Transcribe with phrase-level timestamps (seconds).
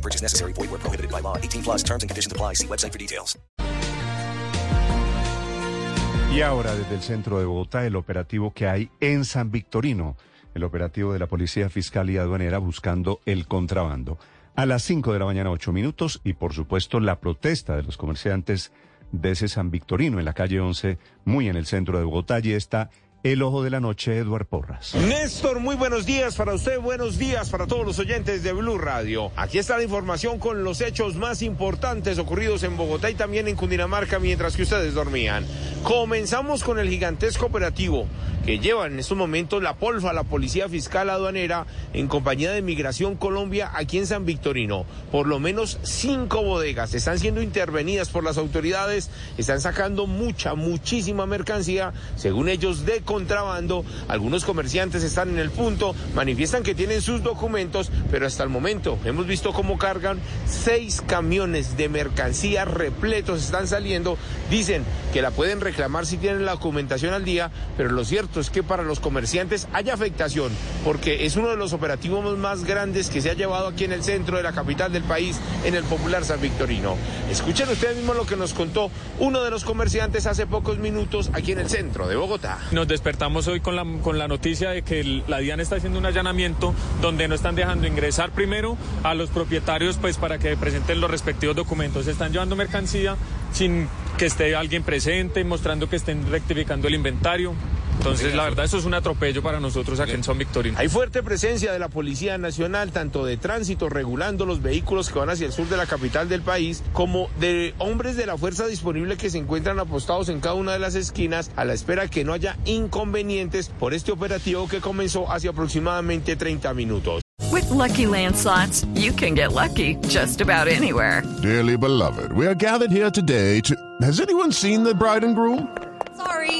[0.00, 0.54] No purchase necessary.
[0.54, 1.36] Void where prohibited by law.
[1.36, 2.54] 18 plus terms and conditions apply.
[2.54, 3.38] See website for details.
[6.32, 10.16] Y ahora desde el centro de Bogotá, el operativo que hay en San Victorino,
[10.54, 14.16] el operativo de la Policía Fiscal y Aduanera buscando el contrabando.
[14.54, 17.96] A las 5 de la mañana, 8 minutos, y por supuesto la protesta de los
[17.96, 18.72] comerciantes
[19.10, 22.36] de ese San Victorino en la calle 11, muy en el centro de Bogotá.
[22.36, 22.90] Allí está
[23.22, 24.94] el ojo de la noche, Eduard Porras.
[24.94, 29.30] Néstor, muy buenos días para usted, buenos días para todos los oyentes de Blue Radio.
[29.36, 33.56] Aquí está la información con los hechos más importantes ocurridos en Bogotá y también en
[33.56, 35.46] Cundinamarca mientras que ustedes dormían.
[35.82, 38.06] Comenzamos con el gigantesco operativo
[38.44, 43.16] que lleva en estos momentos la Polfa, la Policía Fiscal Aduanera, en compañía de Migración
[43.16, 44.86] Colombia aquí en San Victorino.
[45.12, 51.26] Por lo menos cinco bodegas están siendo intervenidas por las autoridades, están sacando mucha, muchísima
[51.26, 53.84] mercancía, según ellos, de contrabando.
[54.06, 59.00] Algunos comerciantes están en el punto, manifiestan que tienen sus documentos, pero hasta el momento
[59.04, 64.16] hemos visto cómo cargan seis camiones de mercancía repletos, están saliendo,
[64.48, 68.48] dicen que la pueden reclamar si tienen la documentación al día, pero lo cierto es
[68.48, 70.52] que para los comerciantes hay afectación,
[70.84, 74.04] porque es uno de los operativos más grandes que se ha llevado aquí en el
[74.04, 76.96] centro de la capital del país, en el popular San Victorino.
[77.28, 78.88] Escuchen ustedes mismos lo que nos contó
[79.18, 82.58] uno de los comerciantes hace pocos minutos aquí en el centro de Bogotá.
[83.00, 86.74] Despertamos hoy con la, con la noticia de que la DIAN está haciendo un allanamiento
[87.00, 91.56] donde no están dejando ingresar primero a los propietarios pues para que presenten los respectivos
[91.56, 92.06] documentos.
[92.08, 93.16] Están llevando mercancía
[93.52, 93.88] sin
[94.18, 97.54] que esté alguien presente, mostrando que estén rectificando el inventario.
[98.00, 100.78] Entonces, la verdad, eso es un atropello para nosotros aquí en San Victorino.
[100.78, 105.28] Hay fuerte presencia de la Policía Nacional, tanto de tránsito, regulando los vehículos que van
[105.28, 109.18] hacia el sur de la capital del país, como de hombres de la fuerza disponible
[109.18, 112.32] que se encuentran apostados en cada una de las esquinas a la espera que no
[112.32, 117.20] haya inconvenientes por este operativo que comenzó hace aproximadamente 30 minutos.
[117.52, 121.22] With Lucky Land slots, you can get lucky just about anywhere.
[121.42, 123.76] Dearly beloved, we are gathered here today to.
[124.00, 125.68] Has anyone seen the bride and groom?
[126.16, 126.59] Sorry,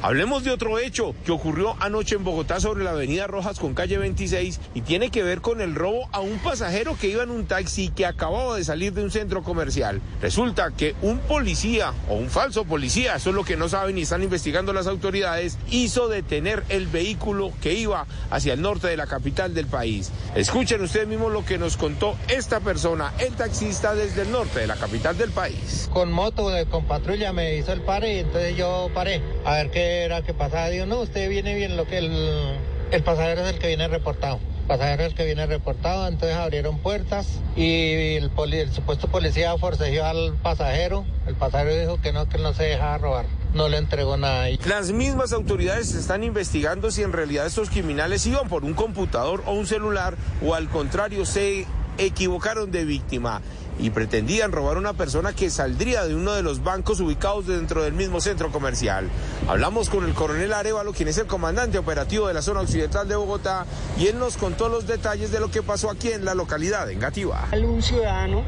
[0.00, 3.98] Hablemos de otro hecho que ocurrió anoche en Bogotá sobre la avenida Rojas con calle
[3.98, 7.46] 26 y tiene que ver con el robo a un pasajero que iba en un
[7.46, 10.00] taxi que acababa de salir de un centro comercial.
[10.22, 14.02] Resulta que un policía o un falso policía, eso es lo que no saben y
[14.02, 19.08] están investigando las autoridades, hizo detener el vehículo que iba hacia el norte de la
[19.08, 20.12] capital del país.
[20.36, 24.68] Escuchen ustedes mismos lo que nos contó esta persona, el taxista desde el norte de
[24.68, 25.90] la capital del país.
[25.92, 29.87] Con moto, con patrulla me hizo el pare y entonces yo paré a ver qué
[29.88, 30.68] era que pasaba.
[30.68, 32.56] Digo, no, usted viene bien, lo que el,
[32.90, 34.38] el pasajero es el que viene reportado.
[34.66, 39.56] Pasajero es el que viene reportado, entonces abrieron puertas y el, poli- el supuesto policía
[39.56, 41.06] forcejeó al pasajero.
[41.26, 43.24] El pasajero dijo que no, que no se dejaba robar.
[43.54, 44.44] No le entregó nada.
[44.66, 49.52] Las mismas autoridades están investigando si en realidad estos criminales iban por un computador o
[49.52, 51.64] un celular o al contrario se
[51.98, 53.42] equivocaron de víctima
[53.78, 57.82] y pretendían robar a una persona que saldría de uno de los bancos ubicados dentro
[57.82, 59.08] del mismo centro comercial.
[59.46, 63.16] Hablamos con el coronel Arevalo, quien es el comandante operativo de la zona occidental de
[63.16, 63.66] Bogotá,
[63.98, 66.98] y él nos contó los detalles de lo que pasó aquí en la localidad, en
[66.98, 67.48] Gativa.
[67.52, 68.42] Un ciudadano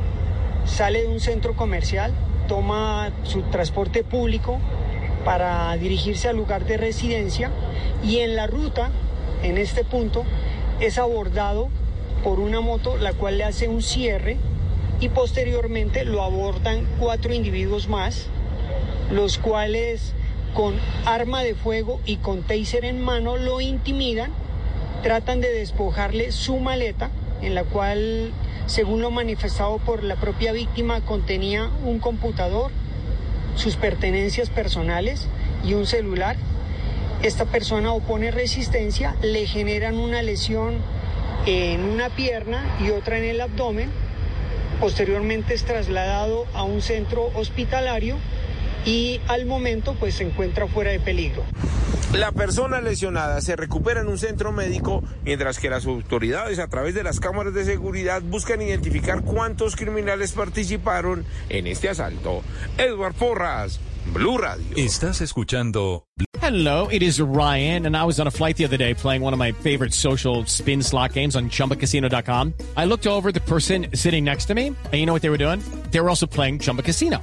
[0.65, 2.13] sale de un centro comercial,
[2.49, 4.59] toma su transporte público
[5.25, 7.51] para dirigirse al lugar de residencia
[8.03, 8.91] y en la ruta,
[9.43, 10.25] en este punto,
[10.81, 11.69] es abordado
[12.23, 14.37] por una moto la cual le hace un cierre
[15.01, 18.27] y posteriormente lo abordan cuatro individuos más,
[19.11, 20.15] los cuales
[20.55, 20.75] con
[21.07, 24.33] arma de fuego y con taser en mano lo intimidan,
[25.03, 28.33] tratan de despojarle su maleta, en la cual,
[28.67, 32.71] según lo manifestado por la propia víctima, contenía un computador,
[33.55, 35.29] sus pertenencias personales
[35.65, 36.37] y un celular.
[37.23, 40.79] Esta persona opone resistencia, le generan una lesión
[41.47, 43.91] en una pierna y otra en el abdomen.
[44.81, 48.17] Posteriormente es trasladado a un centro hospitalario
[48.85, 51.45] y al momento pues se encuentra fuera de peligro.
[52.15, 56.93] La persona lesionada se recupera en un centro médico, mientras que las autoridades a través
[56.93, 62.43] de las cámaras de seguridad buscan identificar cuántos criminales participaron en este asalto.
[62.79, 63.79] Edward Porras,
[64.13, 64.77] Blue Radio.
[64.77, 66.05] Estás escuchando
[66.43, 69.33] Hello, it is Ryan, and I was on a flight the other day playing one
[69.33, 72.55] of my favorite social spin slot games on chumbacasino.com.
[72.77, 75.39] I looked over the person sitting next to me, and you know what they were
[75.39, 75.63] doing?
[75.93, 77.23] They were also playing Chumba Casino.